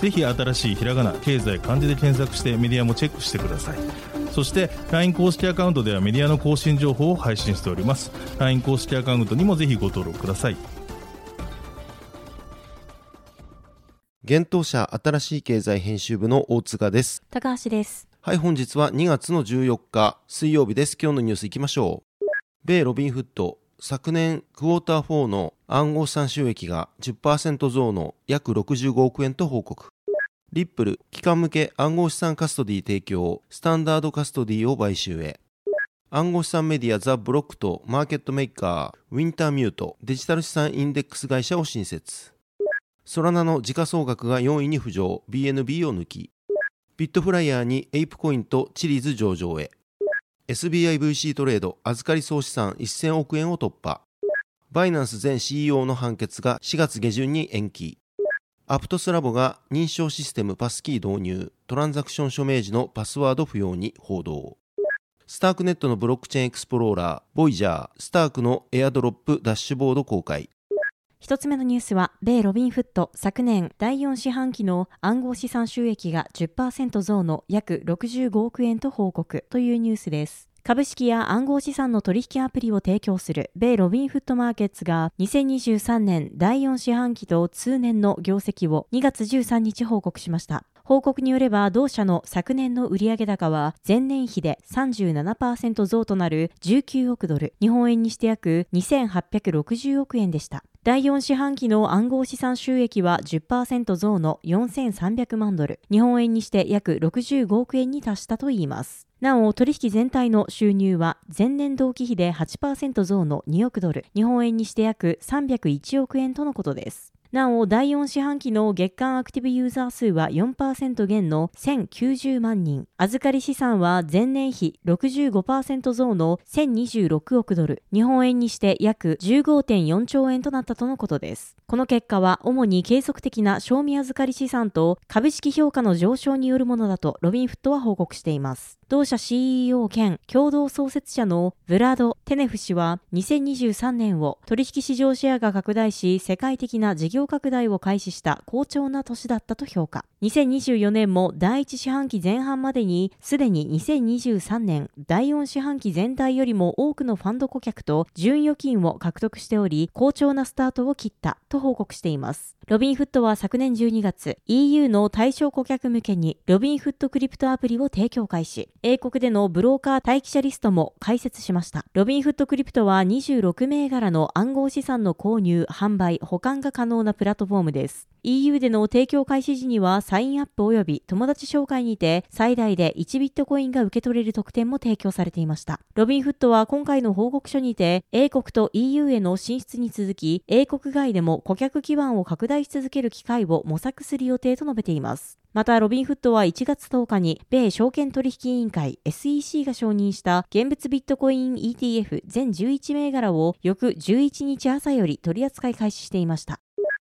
[0.00, 3.78] ぜひ新しいひらがな経済漢字で検索してメディアもチェックしてください。
[4.32, 8.10] そして LINE 公式アカウントではメディアの更新情報を配信しております。
[8.38, 10.56] LINE 公式アカウントにもぜひご登録ください。
[14.24, 17.22] 現当社新しい経済編集部の大塚です。
[17.30, 18.08] 高橋です。
[18.20, 20.98] はい本日は2月の14日水曜日です。
[21.00, 22.26] 今日のニュースいきましょう。
[22.64, 29.88] 米ロビンフッド昨年クォーター4の暗号資産収益が10%増の約65億円と報告
[30.52, 35.38] リップル、機関向け暗号資産カストディ提供、スタンダードカストディを買収へ。
[36.08, 42.32] 暗号資産メディアザ・ブロックとマーケットメーカー、ウィンターミュート、デジタル資産インデックス会社を新設。
[43.04, 46.30] ソラナの時価総額が4位に浮上、BNB を抜き。
[46.96, 49.70] ビットフライヤーにエイプコインとチリーズ上場へ。
[50.48, 54.02] SBIVC トレード預かり総資産1000億円を突破。
[54.70, 57.98] バイナンス前 CEO の判決が4月下旬に延期。
[58.68, 64.56] アプトスラボが認証システムパスキー導入、トランザクション署名時のパスワード不要に報道。
[65.26, 70.48] スタークネットのブロックチェーンエクスプローラー、ボイジャー、スタークのエアドロップダッシュボード公開。
[71.18, 80.50] 一つ目のニュースは、米ロビンフット昨年第4四半期の暗号資産収益が10%増の約65億円と報告というニュースです。
[80.62, 90.64] 株式や暗号資産の取引アプリを提供する米ロビンフットマーケッツが2023年第4四半期と通年の業績を2月13日報告しました。
[90.84, 100.62] 報告によれば同社の昨年の売上高は前年比で37%増となる19億ドル、日本円にして約2860億円でした。
[100.86, 109.08] 第4四半期の暗号資産収益は10%増の4300万ドル、日本円にして約65億円に達したといいます。
[109.20, 117.15] なお、取引全体の収入は前年同期比で8%増の2億ドル、日本円にして約301億円とのことです。
[117.36, 122.88] なお、第4四半期の月間アクティブユーザー数は4%減の1090万人。
[122.96, 127.82] 預かり資産は前年比65%増の1026億ドル。
[127.92, 131.56] 日本円にして約15.4兆円となったとのことです。
[131.66, 138.78] この結果は主に継続的な賞味預かり資産と株式評価の上昇によるものだとロビンフットは報告しています。
[138.88, 150.04] 同社 CEO 兼共同創設者のブラド・テネフ氏は2023年を取引市場シェアが拡大し世界的な事業拡大を開始した好調な年だったと評価。
[150.22, 162.56] 2024年も第1四半期前半までにすでに2023年第4四半期全体よりも多くのファンド顧客と純預金を獲得しており好調なスタートを切ったと報告しています。
[162.66, 168.70] ロビンフットは昨年12月、EU の対象顧客向けにロビンフットクリプトアプリを提供開始。
[168.82, 171.84] 英国でのブローカー待機者リストも開設しました。
[171.92, 178.08] ロビンフットクリプトは26銘柄の暗号資産の購入、販売、保管が可能なプラットフォームです。
[178.24, 185.80] EU での提供開始時にはサインアップ及び友達紹介にて最大で1ビットコインが受け取れる特典も提供されていました。
[185.96, 195.40] ロビンフットは今回の報告書にて英国と EU への進出に続き英国外でも顧客基盤を拡大し続ける機会を模索する予定と述べています。
[195.52, 206.60] また、ロビンフットは1月10日に、米証券取引委員会 SEC が承認した現物ビットコイン ETF 全11銘柄を翌11日朝より取り扱い開始していました。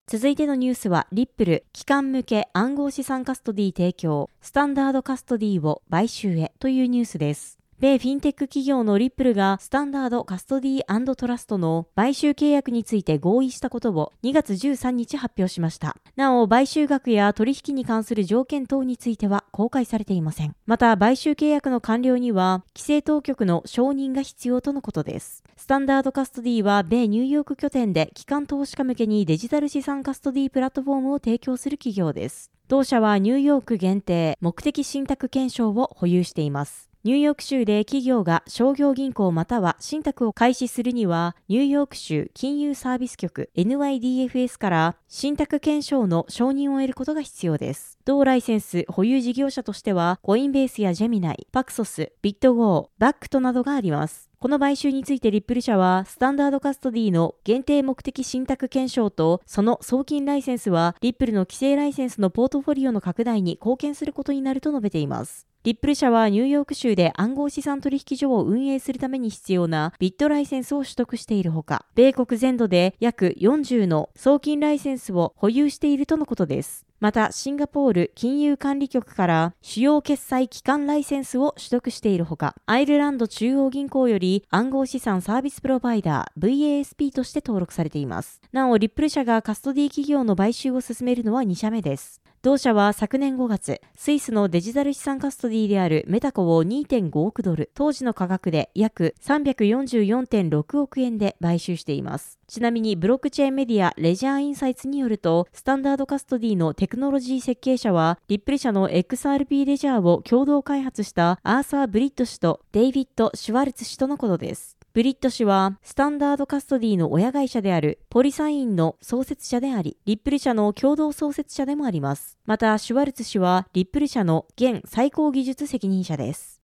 [0.08, 7.65] 続いてのニュースは、リップル、機関向け暗号資産カストディ提供、スタンダードカストディを買収へというニュースです。
[7.86, 15.96] 米フィンテック企業のリップルがスタンダードカストディトラストの買収契約について合意したことを2月13日発表しました。
[16.16, 20.56] なお、買収額や取引に関する条件等については公開されていません。
[20.66, 25.44] また、買収契約の完了には規制当局の承認が必要とのことです。
[25.56, 32.50] スタンダードカストディは米ニューヨーク拠点で機関投資家向けにデジタル資産カストディプラットフォームを提供する企業です。
[32.68, 36.90] 同社はニューヨーク限定目的信託検証を保有しています。
[37.06, 48.00] ニューヨーク州で企業が商業銀行または信託を開始するには、ニューヨーク州金融サービス局 NYDFS から信託憲章の承認を得ることが必要です。
[48.06, 54.32] 同ライセンス保有事業者としては、コインベースやジェミナイ、パクソス、ビットゴー、バックトなどがあります。
[54.40, 65.46] この買収についてリップル社は、スタンダードカストディの限定目的信託憲章と、その送金ライセンスは、リップルの規制ライセンスのポートフォリオの拡大に貢献することになると述べています。
[65.66, 76.86] リップル社はニューヨーク州で暗号資産取引所を運営するために必要なビットライセンスを取得しているほか、米国全土で約40の送金ライセンスを保有しているとのことです。
[77.00, 88.40] また、シンガポール金融管理局から主要決済機関ライセンスを取得しているほか、アイルランド中央銀行より暗号資産サービスプロバイダー VASP として登録されています。
[88.52, 92.22] なお、リップル社がカストディ企業の買収を進めるのは2社目です。
[92.46, 102.38] 同社は昨年5月、スイスのデジタル資産カストディであるメタコを2.5億ドル、当時の価格で約344.6億円で買収しています。
[102.46, 114.78] ちなみにブロックチェーンメディアレジャーインサイツによると、スタンダードカストディのテクノロジー設計者は、リップル社の XRP レジャーを共同開発したアーサー・ブリット氏とデイビッド・シュワルツ氏とのことです。
[114.96, 122.38] ブリット氏は、スタンダードカストディの親会社であるポリサインの創設者であり、リップル社の共同創設者でもあります。
[122.46, 126.62] また、シュワルツ氏は、リップル社の現最高技術責任者です。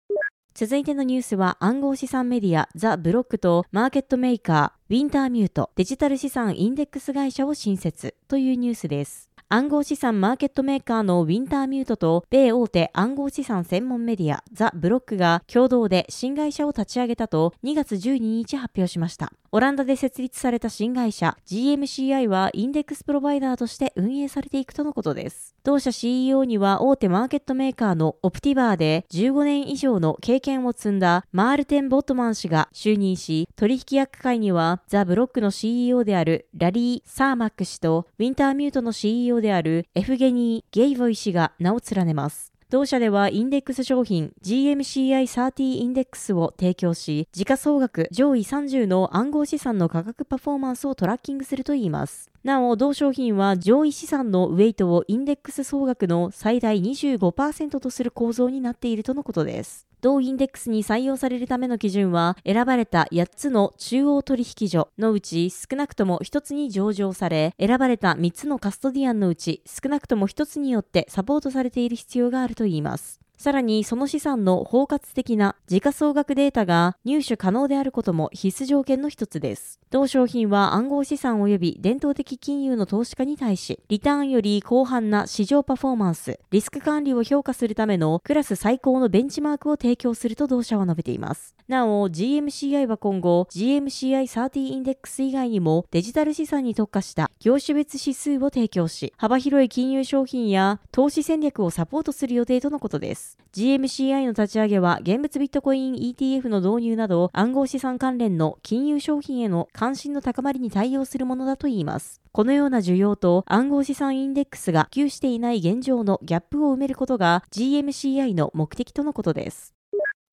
[0.55, 9.29] 続いてのニュースは暗号資産メディアザ・ブロックとマーケットメーカーウィンターミュートデジタル資産インデックス会社を新設というニュースです。
[9.47, 19.31] 暗号資産マーケットメーカーのウィンターミュートと米大手暗号資産専門メディアザ・ブロックが共同で新会社を立ち上げたと2月12日発表しました。
[19.55, 25.55] オランダで設立された新会社 GMCI はインデックスプロバイダーとして運営されていくとのことです。
[25.63, 42.54] 同社 CEO には大手マーケットメーカーのオプティバーで15年以上の経験を積んだマールテン・ボットマン氏が就任し、取引役会にはザ・ブロックの CEO であるラリー・サーマック氏とウィンターミュートの CEO であるエフゲニー・ゲイボイ氏が名を連ねます。
[42.71, 52.31] 同社ではインデックス商品 GMCI30 インデックスを提供し、時価総額上位30の暗号資産の価格パフォーマンスをトラッキングするといいます。
[52.43, 59.85] なお、同商品は上位資産のウェイトをインデックス総額の最大25%とする構造になっているとのことです。
[60.05, 73.24] 同インデックスに採用されるための基準は、選ばれた8つの中央取引所のうち少なくとも1つに上場され、選ばれた3つのカストディアンのうち少なくとも1つによってサポートされている必要があるといいます。
[73.37, 79.79] さらにその資産の包括的な時価総額データが入手可能であることも必須条件の一つです。
[79.89, 91.54] 同商品は暗号資産及び伝統的金融の投資家に対し、リターンより広範な市場パフォーマンス、リスク管理を評価するためのクラス最高のベンチマークを提供すると同社は述べています。
[91.67, 103.39] なお、GMCI は今後、GMCI30 インデックス以外にもデジタル資産に特化した業種別指数を提供し、幅広い金融商品や投資戦略をサポートする予定とのことです。。
[103.53, 112.21] GMCI の立ち上げは、現物ビットコイン ETF の導入など、暗号資産関連の金融商品への関心の高まりに対応するものだといいます。
[112.31, 119.74] このような需要と暗号資産インデックスが普及していない現状のギャップを埋めることが GMCI の目的とのことです。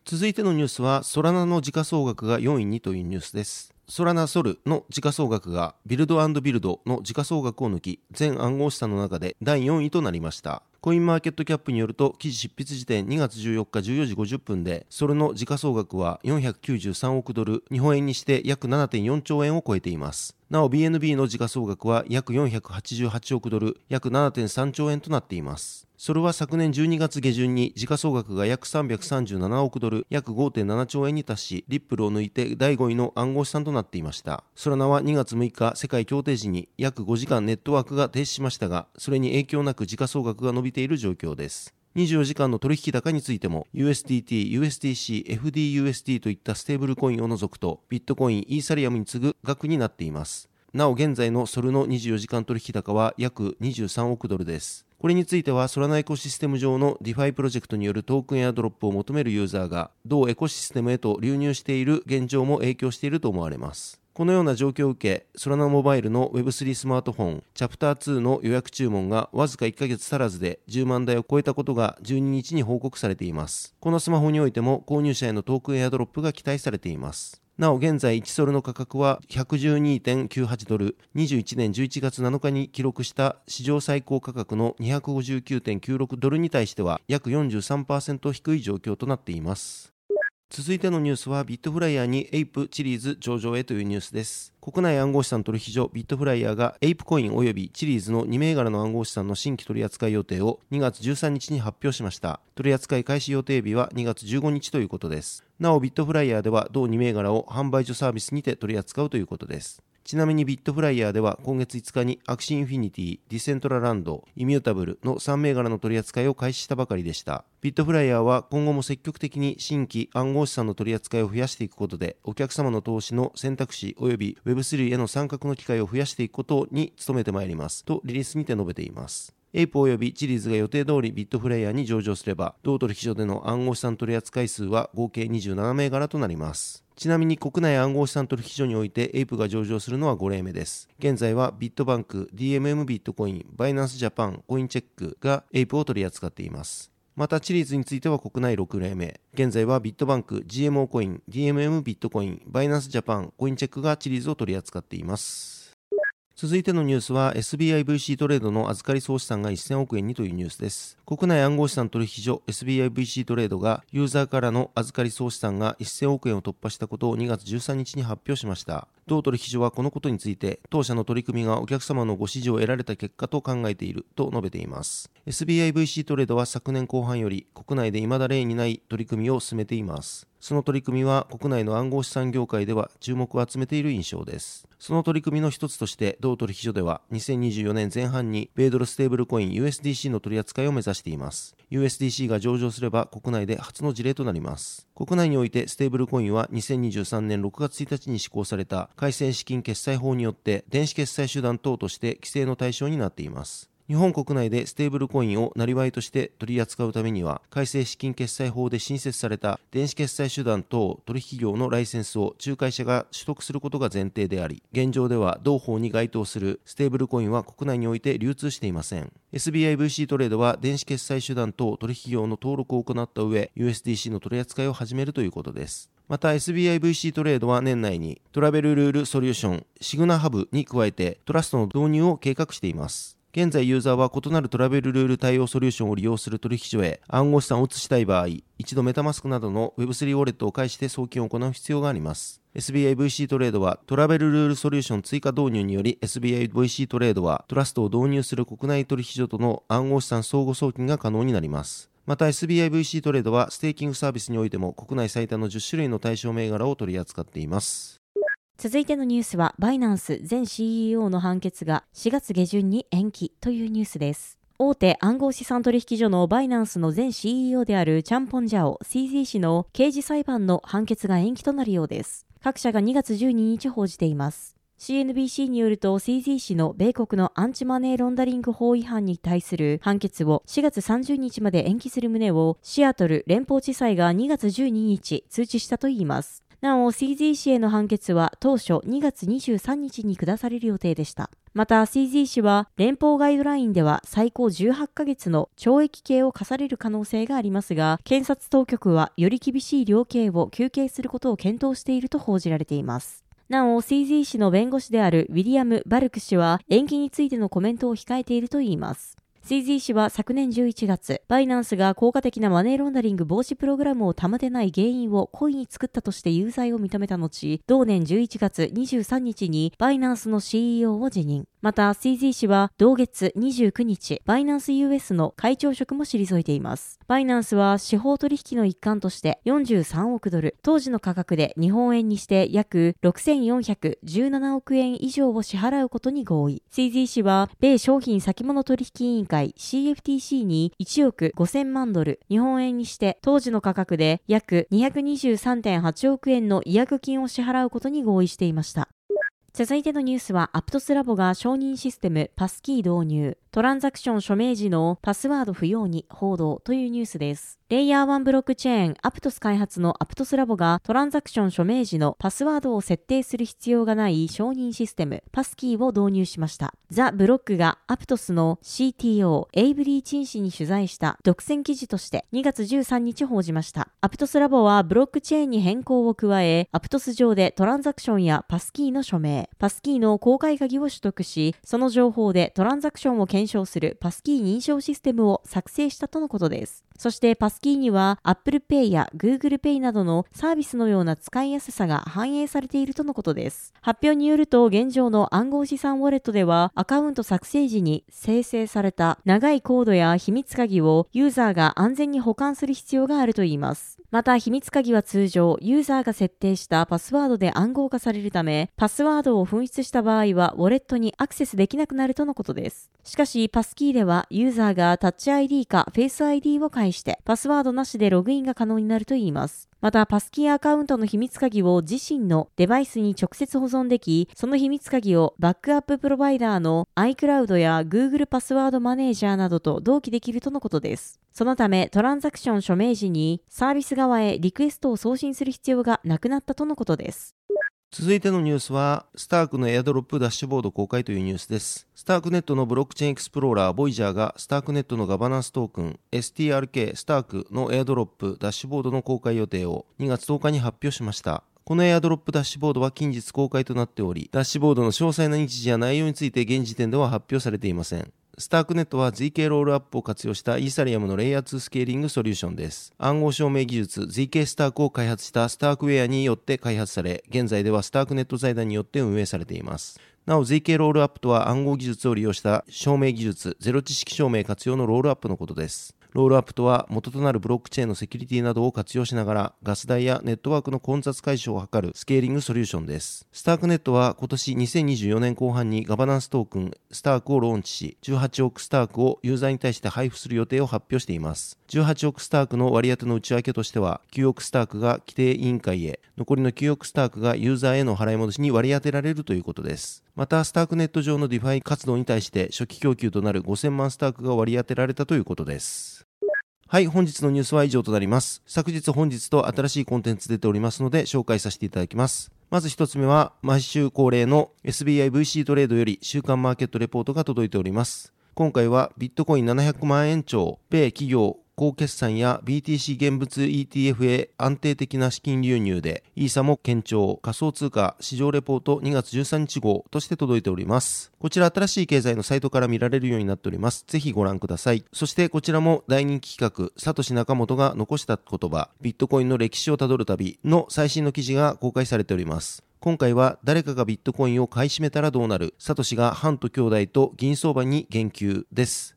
[0.05, 3.73] 続いてのニュースは、ソラナの時価総額が4位にというニュースです。
[3.89, 10.65] ソラナソルの時価総額がビルドビルドの時価総額を抜き、全暗号資産の中で第4位となりました。
[10.81, 20.37] コインマーケットキャップによると、記事執筆時点2月14日14時50分で、それの時価総額は493億ドル、日本円にして約7.4兆円を超えています。
[20.53, 25.89] なお BNB の時価総額は約488億ドル、約7.3兆円となっています。
[25.97, 34.45] それは昨年12月下旬に時価総額が約337億ドル、約5.7兆円に達し、リップルを抜いて第5位の暗号資産となっていました。
[34.55, 41.73] ソラナは2月6日、世界協定時に約5時間ネットワークが停止しましたが、それに影響なく時価総額が伸びている状況です。
[41.95, 50.49] 24時間の取引高についても USDT、USDC、FDUSD といったステーブルコインを除くとビットコイン、イーサリアムに次ぐ額になっています。
[50.73, 54.87] なお現在のソルの24時間取引高は約23億ドルです。
[54.99, 64.02] これについては、ソラナエコシステム上の DeFi プロジェクトによるトークンエアドロップを求めるユーザーが、同エコシステムへと流入している現状も影響していると思われます。
[64.15, 73.75] このような状況を受け、ソラナモバイルの Web3 スマートフォン、チャプター2の予約注文がわずか1ヶ月足らずで10万台を超えたことが12日に報告されています。
[73.81, 77.41] このスマホにおいても購入者へのトークンエアドロップが期待されています。
[77.57, 89.92] なお現在1ソルの価格は112.98ドル、21年11月7日に記録した史上最高価格の259.96ドルに対しては約43%低い状況となっています。
[90.55, 94.53] 続いてのニュースはビットフライヤーにエイプチリーズ上場へというニュースです。
[94.61, 102.39] 国内暗号資産取引所ビットフライヤーがエイプコイン及びチリーズの2銘柄の暗号資産の新規取扱い予定を2月13日に発表しました。
[102.55, 105.43] 取扱い開始予定日は2月15日ということです。
[105.59, 109.83] なおビットフライヤーでは同2銘柄を販売所サービスにて取り扱うということです。
[110.05, 117.45] ちなみにビットフライヤーでは今月5日にアクシーインフィニティ、ディセントラランド、イミュータブルの3銘柄の取り扱いを開始したばかりでした。
[117.61, 129.35] ビットフライヤーは今後も積極的に新規暗号資産の取り扱いを増やしていくことで、お客様の投資の選択肢及び Web3 への参画の機会を増やしていくことに努めてまいりますとリリースにて述べています。
[129.55, 136.82] エイプ及びチリーズが予定通りビットフライヤーに上場すれば、同取引所での暗号資産取扱い数は合計27銘柄となります。
[136.97, 140.89] ちなみに国内暗号資産取引所においてエイプが上場するのは5例目です。
[140.99, 146.93] 現在はビットバンク、DMM ビットコイン、バイナンスジャパン、コインチェックがエイプを取り扱っています。
[147.15, 149.21] また、チリーズについては国内6例目。
[149.35, 155.62] 現在はビットバンク、GMO コイン、DMM ビットコイン、バイナンスジャパン、コインチェックがチリーズを取り扱っています。
[156.43, 160.99] 続いてのニュースは SBIVC トレードの預かり総資産が1000億円にというニュースです。
[161.07, 168.89] 国内暗号資産取引所 SBIVC トレードがユーザーからの預かり総資産が1000億円を突破したことを2月13日に発表しました。
[169.07, 175.13] 同取引所はこのことについて当社の取り組みがお客様のご支持を得られた結果と考えていると述べています。
[175.29, 180.27] SBIVC トレードは昨年後半より国内で未だ例にない取り組みを進めています。
[180.43, 184.67] その取り組みは国内の暗号資産業界では注目を集めている印象です。
[184.81, 191.55] その取り組みの一つとして、同取引所では2024年前半に米ドルステーブルコイン USDC の取り扱いを目指しています。
[191.71, 194.89] USDC が上場すれば国内で初の事例となります。
[194.97, 203.72] 国内においてステーブルコインは2023年6月1日に施行された改正資金決済法によって電子決済手段等として規制の対象になっています。
[203.93, 219.13] 日本国内でステーブルコインを生りわいとして取り扱うためには、改正資金決済法で新設された電子決済手段等取引業のライセンスを仲介者が取得することが前提であり、現状では同法に該当するステーブルコインは国内において流通していません。
[219.35, 225.91] SBIVC トレードは電子決済手段等取引業の登録を行った上、USDC の取り扱いを始めるということです。
[226.09, 233.22] また SBIVC トレードは年内にトラベルルールソリューションシグナハブに加えてトラストの導入を計画しています。
[233.35, 238.27] 現在ユーザーは異なるトラベルルール対応ソリューションを利用する取引所へ暗号資産を移したい場合、
[238.59, 242.43] 一度メタマスクなどの Web3 ウォレットを介して送金を行う必要があります。
[242.55, 251.89] SBIVC トレードはトラベルルールソリューション追加導入により SBIVC トレードはトラストを導入する国内取引所との暗号資産相互送金が可能になります。
[252.05, 258.02] また SBIVC トレードはステーキングサービスにおいても国内最多の10種類の対象銘柄を取り扱っています。
[258.59, 264.39] 続いてのニュースは、バイナンス前 CEO の判決が4月下旬に延期というニュースです。
[264.57, 272.27] 大手暗号資産取引所のバイナンスの前 CEO であるチャンポンジャオ CZ 氏の刑事裁判の判決が延期となるようです。
[272.41, 274.55] 各社が2月12日報じています。
[274.79, 286.42] CNBC によると CZ 氏の米国のアンチマネーロンダリング法違反に対する判決を4月30日まで延期する旨をシアトル連邦地裁が2月12日通知したといいます。
[286.63, 291.29] なお、CZ 氏への判決は当初2月23日に下される予定でした。
[291.55, 303.25] また CZ 氏は連邦ガイドラインでは最高18ヶ月の懲役刑を課される可能性がありますが、検察当局はより厳しい量刑を求刑することを検討していると報じられています。
[303.49, 309.17] なお、CZ 氏の弁護士であるウィリアム・バルク氏は延期についてのコメントを控えているといいます。
[309.45, 321.49] CZ 氏は昨年11月、バイナンスが効果的なマネーロンダリング防止プログラムを保てない原因を故意に作ったとして有罪を認めた後、同年11月23日にバイナンスの CEO を辞任。
[321.61, 326.99] また CZ 氏は同月29日、バイナンス US の会長職も退いています。
[327.07, 336.63] バイナンスは司法取引の一環として43億ドル、当時の価格で日本円にして約6417億円以上を支払うことに合意。
[336.73, 348.91] CZ 氏は米商品先物取引委員会 CFTC に1億5000万ドル、日本円にして当時の価格で約223.8億円の違約金を支払うことに合意していました。
[349.55, 353.37] 続いてのニュースは、アプトスラボが承認システムパスキー導入。
[353.51, 357.59] トランザクション署名時のパスワード不要に報道というニュースです。
[357.73, 366.75] レイヤー1ブロックチェーンアプトス開発のアプトスラボがトランザクション署名時のパスワードを設定する必要がない承認システムパスキーを導入しました。
[366.91, 373.89] ザ・ブロックがアプトスの CTO エイブリー・チン氏に取材した独占記事として2月13日報じました。
[374.03, 386.85] アプトスラボはブロックチェーンに変更を加え、アプトス上でトランザクションやパスキーの署名、パスキーの公開鍵を取得し、その情報でトランザクションを検証するパスキー認証システムを作成したとのことです。
[387.03, 393.75] そしてパスキーには Apple Pay や Google Pay などのサービスのような使いやすさが反映されているとのことです。
[393.81, 404.02] 発表によると現状の暗号資産ウォレットではアカウント作成時に生成された長いコードや秘密鍵をユーザーが安全に保管する必要があるといいます。
[404.13, 412.91] また秘密鍵は通常ユーザーが設定したパスワードで暗号化されるためパスワードを紛失した場合はウォレットにアクセスできなくなるとのことです。
[413.05, 419.72] しかしパスキーではユーザーがタッチ ID かフェイス ID を介してパスワードなしでログインが可能になるといいます。
[419.83, 431.19] また、パスキーアカウントの秘密鍵を自身のデバイスに直接保存でき、その秘密鍵をバックアッププロバイダーの iCloud や Google パスワードマネージャーなどと同期できるとのことです。
[431.33, 437.35] そのため、トランザクション署名時にサービス側へリクエストを送信する必要がなくなったとのことです。
[437.95, 441.87] 続いてのニュースは、スタークのエアドロップダッシュボード公開というニュースです。
[441.95, 451.45] スタークネットのブロックチェーンエクスプローラーボイジャーが、スタークネットのガバナンストークン STRK スタークのエアドロップダッシュボードの公開予定を2月10日に発表しました。
[451.65, 458.11] このエアドロップダッシュボードは近日公開となっており、ダッシュボードの詳細な日時や内容について現時点では発表されていません。
[458.39, 462.95] スタークネットは ZK ロールアップを活用したイーサリアムのレイヤー2スケーリングソリューションです。
[462.97, 470.01] 暗号証明技術 ZK スタークを開発したスタークウェアによって開発され、現在ではスタークネット財団によって運営されています。
[470.25, 475.95] なお ZK ロールアップとは暗号技術を利用した証明技術、ゼロ知識証明活用のロールアップのことです。
[476.13, 483.27] ロールアップとは元となるブロックチェーンのセキュリティなどを活用しながらガス代やネットワークの混雑解消を図るスケーリングソリューションです。
[483.33, 491.59] スタークネットは今年2024年後半にガバナンストークンスタークをローンチし18億スタークをユーザーに対して配布する予定を発表しています。
[491.69, 500.05] 18億スタークの割り当ての内訳としては9億スタークが規定委員会へ残りの9億スタークがユーザーへの払い戻しに割り当てられるということです。
[500.15, 506.07] また、スタークネット上のディファイ活動に対して初期供給となる5000万スタークが割り当てられたということです。
[506.69, 508.43] はい、本日のニュースは以上となります。
[508.47, 512.31] 昨日本日と新しいコンテンツ出ておりますので紹介させていただきます。
[512.51, 518.13] まず一つ目は、毎週恒例の SBIVC トレードより週間マーケットレポートが届いております。
[518.35, 531.13] 今回はビットコイン700万円超、米企業好決算や BTC 現物 ETF へ安定的な資金流入で、イーサも堅調、仮想通貨市場レポート2月13日号として届いております。
[531.21, 533.85] こちら新しい経済のサイトから見られるようになっております。
[533.87, 534.85] ぜひご覧ください。
[534.93, 542.65] そしてこちらも大人気企画、サトシ・ナカモトが残した言葉、ビットコインの歴史をたどる旅の最新の記事が公開されております。
[542.81, 548.97] 今回は誰かがビットコインを買い占めたらどうなるサトシがハント兄弟と銀相場に言及です。